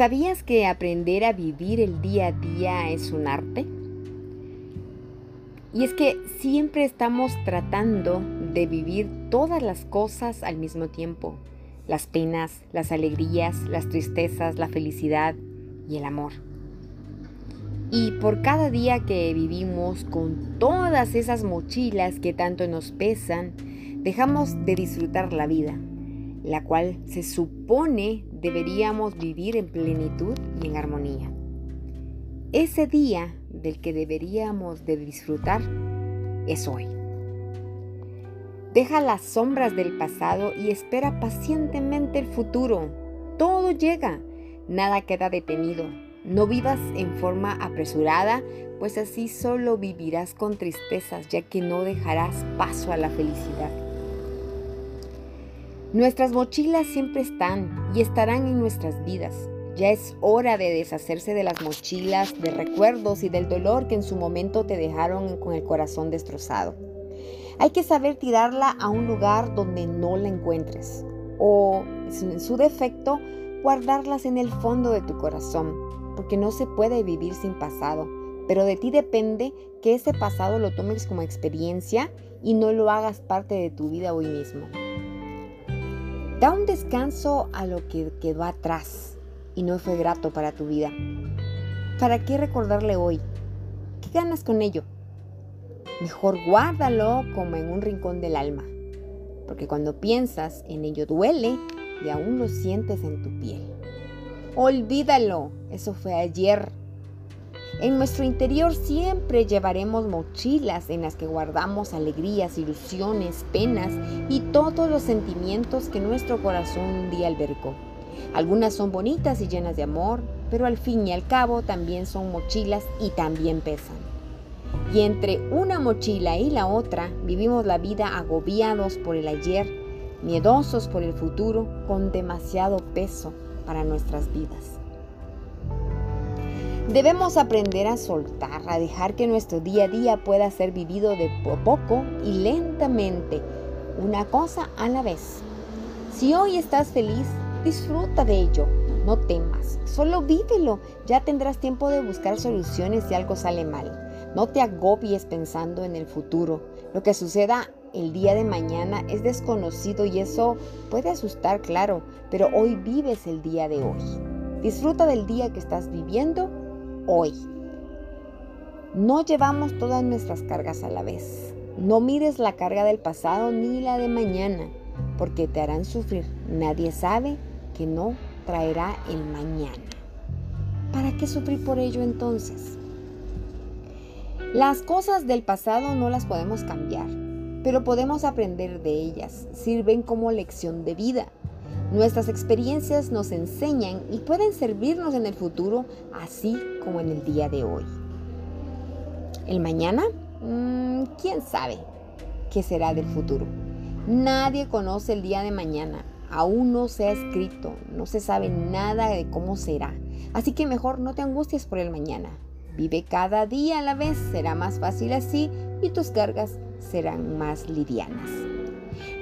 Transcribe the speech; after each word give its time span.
¿Sabías 0.00 0.42
que 0.42 0.66
aprender 0.66 1.24
a 1.24 1.34
vivir 1.34 1.78
el 1.78 2.00
día 2.00 2.28
a 2.28 2.32
día 2.32 2.88
es 2.88 3.12
un 3.12 3.26
arte? 3.26 3.66
Y 5.74 5.84
es 5.84 5.92
que 5.92 6.16
siempre 6.38 6.86
estamos 6.86 7.32
tratando 7.44 8.22
de 8.54 8.66
vivir 8.66 9.10
todas 9.28 9.62
las 9.62 9.84
cosas 9.84 10.42
al 10.42 10.56
mismo 10.56 10.88
tiempo. 10.88 11.36
Las 11.86 12.06
penas, 12.06 12.62
las 12.72 12.92
alegrías, 12.92 13.64
las 13.64 13.90
tristezas, 13.90 14.58
la 14.58 14.68
felicidad 14.68 15.34
y 15.86 15.98
el 15.98 16.06
amor. 16.06 16.32
Y 17.90 18.12
por 18.12 18.40
cada 18.40 18.70
día 18.70 19.00
que 19.00 19.34
vivimos 19.34 20.04
con 20.04 20.58
todas 20.58 21.14
esas 21.14 21.44
mochilas 21.44 22.20
que 22.20 22.32
tanto 22.32 22.66
nos 22.68 22.92
pesan, 22.92 23.52
dejamos 24.02 24.64
de 24.64 24.76
disfrutar 24.76 25.34
la 25.34 25.46
vida, 25.46 25.78
la 26.42 26.64
cual 26.64 26.98
se 27.06 27.22
supone 27.22 28.24
deberíamos 28.32 29.16
vivir 29.18 29.56
en 29.56 29.68
plenitud 29.68 30.34
y 30.62 30.66
en 30.66 30.76
armonía. 30.76 31.30
Ese 32.52 32.86
día 32.86 33.34
del 33.50 33.80
que 33.80 33.92
deberíamos 33.92 34.84
de 34.84 34.96
disfrutar 34.96 35.60
es 36.46 36.66
hoy. 36.66 36.86
Deja 38.74 39.00
las 39.00 39.22
sombras 39.22 39.74
del 39.74 39.98
pasado 39.98 40.52
y 40.56 40.70
espera 40.70 41.20
pacientemente 41.20 42.18
el 42.18 42.26
futuro. 42.26 42.88
Todo 43.36 43.72
llega, 43.72 44.20
nada 44.68 45.02
queda 45.02 45.28
detenido, 45.28 45.84
no 46.24 46.46
vivas 46.46 46.78
en 46.94 47.14
forma 47.16 47.52
apresurada, 47.54 48.42
pues 48.78 48.96
así 48.96 49.28
solo 49.28 49.76
vivirás 49.76 50.34
con 50.34 50.56
tristezas, 50.56 51.28
ya 51.28 51.42
que 51.42 51.60
no 51.60 51.82
dejarás 51.82 52.44
paso 52.56 52.92
a 52.92 52.96
la 52.96 53.10
felicidad. 53.10 53.89
Nuestras 55.92 56.30
mochilas 56.30 56.86
siempre 56.86 57.20
están 57.20 57.90
y 57.96 58.00
estarán 58.00 58.46
en 58.46 58.60
nuestras 58.60 59.04
vidas. 59.04 59.34
Ya 59.74 59.90
es 59.90 60.16
hora 60.20 60.56
de 60.56 60.72
deshacerse 60.72 61.34
de 61.34 61.42
las 61.42 61.60
mochilas, 61.62 62.40
de 62.40 62.52
recuerdos 62.52 63.24
y 63.24 63.28
del 63.28 63.48
dolor 63.48 63.88
que 63.88 63.96
en 63.96 64.04
su 64.04 64.14
momento 64.14 64.64
te 64.64 64.76
dejaron 64.76 65.36
con 65.38 65.52
el 65.52 65.64
corazón 65.64 66.10
destrozado. 66.10 66.76
Hay 67.58 67.70
que 67.70 67.82
saber 67.82 68.14
tirarla 68.14 68.70
a 68.78 68.88
un 68.88 69.08
lugar 69.08 69.56
donde 69.56 69.88
no 69.88 70.16
la 70.16 70.28
encuentres 70.28 71.04
o, 71.40 71.82
en 72.06 72.40
su 72.40 72.56
defecto, 72.56 73.18
guardarlas 73.64 74.26
en 74.26 74.38
el 74.38 74.48
fondo 74.48 74.92
de 74.92 75.00
tu 75.00 75.18
corazón 75.18 75.74
porque 76.14 76.36
no 76.36 76.52
se 76.52 76.66
puede 76.66 77.02
vivir 77.02 77.34
sin 77.34 77.58
pasado, 77.58 78.06
pero 78.46 78.64
de 78.64 78.76
ti 78.76 78.92
depende 78.92 79.52
que 79.82 79.96
ese 79.96 80.12
pasado 80.14 80.60
lo 80.60 80.72
tomes 80.72 81.08
como 81.08 81.22
experiencia 81.22 82.12
y 82.44 82.54
no 82.54 82.72
lo 82.72 82.90
hagas 82.90 83.20
parte 83.20 83.56
de 83.56 83.70
tu 83.70 83.90
vida 83.90 84.14
hoy 84.14 84.26
mismo. 84.26 84.68
Da 86.40 86.52
un 86.52 86.64
descanso 86.64 87.50
a 87.52 87.66
lo 87.66 87.86
que 87.88 88.12
quedó 88.18 88.44
atrás 88.44 89.18
y 89.54 89.62
no 89.62 89.78
fue 89.78 89.98
grato 89.98 90.32
para 90.32 90.52
tu 90.52 90.68
vida. 90.68 90.90
¿Para 91.98 92.24
qué 92.24 92.38
recordarle 92.38 92.96
hoy? 92.96 93.20
¿Qué 94.00 94.08
ganas 94.18 94.42
con 94.42 94.62
ello? 94.62 94.84
Mejor 96.00 96.38
guárdalo 96.46 97.24
como 97.34 97.56
en 97.56 97.70
un 97.70 97.82
rincón 97.82 98.22
del 98.22 98.36
alma, 98.36 98.64
porque 99.46 99.68
cuando 99.68 100.00
piensas 100.00 100.64
en 100.66 100.86
ello 100.86 101.04
duele 101.04 101.58
y 102.02 102.08
aún 102.08 102.38
lo 102.38 102.48
sientes 102.48 103.04
en 103.04 103.20
tu 103.22 103.38
piel. 103.38 103.60
Olvídalo, 104.56 105.50
eso 105.70 105.92
fue 105.92 106.14
ayer. 106.14 106.72
En 107.78 107.96
nuestro 107.96 108.24
interior 108.24 108.74
siempre 108.74 109.46
llevaremos 109.46 110.06
mochilas 110.06 110.90
en 110.90 111.02
las 111.02 111.14
que 111.14 111.26
guardamos 111.26 111.94
alegrías, 111.94 112.58
ilusiones, 112.58 113.44
penas 113.52 113.92
y 114.28 114.40
todos 114.40 114.90
los 114.90 115.02
sentimientos 115.02 115.88
que 115.88 116.00
nuestro 116.00 116.42
corazón 116.42 116.84
un 116.84 117.10
día 117.10 117.28
albergó. 117.28 117.74
Algunas 118.34 118.74
son 118.74 118.92
bonitas 118.92 119.40
y 119.40 119.48
llenas 119.48 119.76
de 119.76 119.84
amor, 119.84 120.20
pero 120.50 120.66
al 120.66 120.76
fin 120.76 121.06
y 121.06 121.12
al 121.12 121.26
cabo 121.26 121.62
también 121.62 122.06
son 122.06 122.32
mochilas 122.32 122.84
y 123.00 123.10
también 123.10 123.60
pesan. 123.60 123.96
Y 124.92 125.00
entre 125.00 125.38
una 125.50 125.78
mochila 125.78 126.36
y 126.36 126.50
la 126.50 126.66
otra 126.66 127.10
vivimos 127.24 127.64
la 127.64 127.78
vida 127.78 128.18
agobiados 128.18 128.98
por 128.98 129.16
el 129.16 129.26
ayer, 129.26 129.66
miedosos 130.22 130.86
por 130.88 131.02
el 131.02 131.14
futuro, 131.14 131.66
con 131.86 132.12
demasiado 132.12 132.78
peso 132.94 133.32
para 133.64 133.84
nuestras 133.84 134.30
vidas. 134.32 134.79
Debemos 136.92 137.36
aprender 137.36 137.86
a 137.86 137.96
soltar, 137.96 138.62
a 138.66 138.80
dejar 138.80 139.14
que 139.14 139.28
nuestro 139.28 139.60
día 139.60 139.84
a 139.84 139.88
día 139.88 140.24
pueda 140.24 140.50
ser 140.50 140.72
vivido 140.72 141.10
de 141.10 141.30
poco 141.64 142.02
y 142.24 142.32
lentamente, 142.32 143.40
una 144.02 144.24
cosa 144.24 144.70
a 144.76 144.88
la 144.88 145.00
vez. 145.00 145.40
Si 146.12 146.34
hoy 146.34 146.56
estás 146.56 146.88
feliz, 146.88 147.28
disfruta 147.62 148.24
de 148.24 148.40
ello, 148.40 148.66
no 149.06 149.16
temas, 149.16 149.78
solo 149.84 150.22
vívelo, 150.22 150.80
ya 151.06 151.20
tendrás 151.20 151.58
tiempo 151.58 151.88
de 151.90 152.04
buscar 152.04 152.40
soluciones 152.40 153.04
si 153.04 153.14
algo 153.14 153.36
sale 153.36 153.64
mal. 153.64 154.32
No 154.34 154.48
te 154.48 154.60
agobies 154.60 155.26
pensando 155.26 155.84
en 155.84 155.94
el 155.94 156.06
futuro, 156.06 156.60
lo 156.92 157.04
que 157.04 157.14
suceda 157.14 157.70
el 157.94 158.12
día 158.12 158.34
de 158.34 158.42
mañana 158.42 159.04
es 159.08 159.22
desconocido 159.22 160.06
y 160.06 160.18
eso 160.18 160.56
puede 160.90 161.10
asustar, 161.10 161.60
claro, 161.62 162.02
pero 162.32 162.48
hoy 162.52 162.74
vives 162.74 163.28
el 163.28 163.42
día 163.42 163.68
de 163.68 163.76
hoy. 163.76 164.60
Disfruta 164.60 165.06
del 165.06 165.28
día 165.28 165.52
que 165.52 165.60
estás 165.60 165.88
viviendo 165.88 166.50
hoy. 167.10 167.32
No 168.94 169.24
llevamos 169.24 169.76
todas 169.78 170.02
nuestras 170.02 170.42
cargas 170.42 170.84
a 170.84 170.88
la 170.88 171.02
vez. 171.02 171.52
No 171.76 172.00
mires 172.00 172.38
la 172.38 172.52
carga 172.52 172.84
del 172.84 172.98
pasado 172.98 173.50
ni 173.50 173.80
la 173.80 173.98
de 173.98 174.08
mañana, 174.08 174.68
porque 175.18 175.48
te 175.48 175.60
harán 175.60 175.84
sufrir. 175.84 176.24
Nadie 176.48 176.92
sabe 176.92 177.36
que 177.76 177.86
no 177.86 178.14
traerá 178.46 178.96
el 179.08 179.24
mañana. 179.24 179.82
¿Para 180.92 181.16
qué 181.16 181.26
sufrir 181.26 181.64
por 181.64 181.78
ello 181.78 182.02
entonces? 182.02 182.78
Las 184.54 184.82
cosas 184.82 185.26
del 185.26 185.42
pasado 185.42 185.94
no 185.94 186.10
las 186.10 186.26
podemos 186.26 186.62
cambiar 186.64 187.06
pero 187.62 187.84
podemos 187.84 188.24
aprender 188.24 188.82
de 188.82 188.90
ellas, 188.90 189.46
sirven 189.52 190.02
como 190.02 190.32
lección 190.32 190.84
de 190.84 190.94
vida. 190.94 191.26
Nuestras 191.92 192.28
experiencias 192.28 193.10
nos 193.10 193.32
enseñan 193.32 194.02
y 194.12 194.18
pueden 194.18 194.52
servirnos 194.52 195.12
en 195.14 195.26
el 195.26 195.34
futuro, 195.34 195.86
así 196.12 196.56
como 196.84 197.00
en 197.00 197.08
el 197.08 197.24
día 197.24 197.48
de 197.48 197.64
hoy. 197.64 197.84
¿El 199.48 199.58
mañana? 199.58 200.04
Mm, 200.40 201.02
¿Quién 201.20 201.42
sabe 201.42 201.78
qué 202.52 202.62
será 202.62 202.94
del 202.94 203.06
futuro? 203.06 203.44
Nadie 204.06 204.68
conoce 204.68 205.14
el 205.14 205.22
día 205.22 205.42
de 205.42 205.50
mañana. 205.50 206.04
Aún 206.30 206.72
no 206.72 206.86
se 206.86 207.08
ha 207.08 207.10
escrito, 207.10 207.74
no 207.92 208.06
se 208.06 208.20
sabe 208.20 208.48
nada 208.48 209.08
de 209.08 209.28
cómo 209.28 209.56
será. 209.56 209.92
Así 210.32 210.52
que 210.52 210.66
mejor 210.66 211.00
no 211.00 211.14
te 211.14 211.22
angusties 211.22 211.66
por 211.66 211.78
el 211.78 211.90
mañana. 211.90 212.30
Vive 212.76 213.02
cada 213.02 213.46
día 213.46 213.80
a 213.80 213.82
la 213.82 213.96
vez, 213.96 214.16
será 214.30 214.54
más 214.54 214.78
fácil 214.78 215.12
así 215.12 215.50
y 215.82 215.90
tus 215.90 216.12
cargas 216.12 216.52
serán 216.78 217.36
más 217.36 217.68
livianas. 217.68 218.49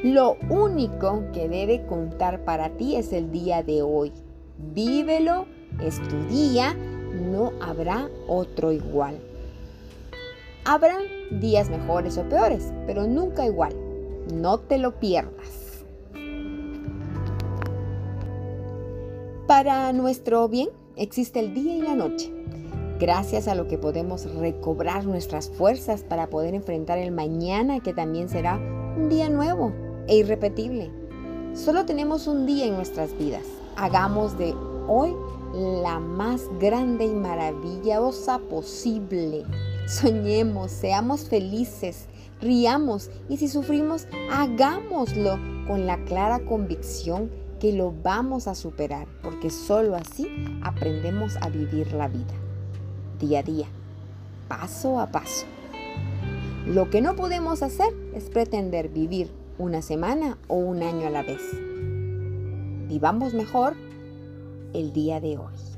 Lo 0.02 0.36
único 0.48 1.24
que 1.32 1.48
debe 1.48 1.84
contar 1.86 2.44
para 2.44 2.70
ti 2.70 2.96
es 2.96 3.12
el 3.12 3.30
día 3.30 3.62
de 3.62 3.82
hoy. 3.82 4.12
Vívelo, 4.74 5.46
es 5.82 6.00
tu 6.08 6.16
día, 6.28 6.74
no 6.74 7.52
habrá 7.60 8.08
otro 8.26 8.72
igual. 8.72 9.18
Habrá 10.64 10.98
días 11.30 11.70
mejores 11.70 12.18
o 12.18 12.28
peores, 12.28 12.72
pero 12.86 13.06
nunca 13.06 13.46
igual. 13.46 13.74
No 14.32 14.58
te 14.58 14.78
lo 14.78 14.98
pierdas. 14.98 15.84
Para 19.46 19.92
nuestro 19.92 20.48
bien 20.48 20.68
existe 20.96 21.40
el 21.40 21.54
día 21.54 21.76
y 21.76 21.80
la 21.80 21.94
noche 21.94 22.38
gracias 22.98 23.46
a 23.46 23.54
lo 23.54 23.68
que 23.68 23.78
podemos 23.78 24.32
recobrar 24.34 25.04
nuestras 25.04 25.48
fuerzas 25.50 26.02
para 26.02 26.28
poder 26.28 26.54
enfrentar 26.54 26.98
el 26.98 27.12
mañana 27.12 27.80
que 27.80 27.94
también 27.94 28.28
será 28.28 28.60
un 28.98 29.08
día 29.08 29.28
nuevo 29.28 29.72
e 30.08 30.16
irrepetible. 30.16 30.90
Solo 31.54 31.86
tenemos 31.86 32.26
un 32.26 32.46
día 32.46 32.66
en 32.66 32.74
nuestras 32.74 33.16
vidas. 33.16 33.44
Hagamos 33.76 34.36
de 34.36 34.52
hoy 34.88 35.14
la 35.54 36.00
más 36.00 36.42
grande 36.58 37.04
y 37.04 37.14
maravillosa 37.14 38.40
posible. 38.40 39.44
Soñemos, 39.86 40.72
seamos 40.72 41.28
felices, 41.28 42.06
riamos 42.40 43.08
y 43.28 43.36
si 43.36 43.46
sufrimos, 43.46 44.08
hagámoslo 44.32 45.38
con 45.68 45.86
la 45.86 46.04
clara 46.04 46.40
convicción 46.40 47.30
que 47.60 47.72
lo 47.72 47.94
vamos 48.02 48.48
a 48.48 48.56
superar, 48.56 49.06
porque 49.22 49.50
solo 49.50 49.94
así 49.94 50.28
aprendemos 50.62 51.36
a 51.40 51.48
vivir 51.48 51.92
la 51.92 52.08
vida 52.08 52.34
día 53.18 53.40
a 53.40 53.42
día, 53.42 53.66
paso 54.48 54.98
a 55.00 55.10
paso. 55.10 55.57
Lo 56.68 56.90
que 56.90 57.00
no 57.00 57.16
podemos 57.16 57.62
hacer 57.62 57.94
es 58.14 58.28
pretender 58.28 58.90
vivir 58.90 59.30
una 59.56 59.80
semana 59.80 60.36
o 60.48 60.56
un 60.56 60.82
año 60.82 61.06
a 61.06 61.10
la 61.10 61.22
vez. 61.22 61.40
Vivamos 62.88 63.32
mejor 63.32 63.74
el 64.74 64.92
día 64.92 65.18
de 65.18 65.38
hoy. 65.38 65.77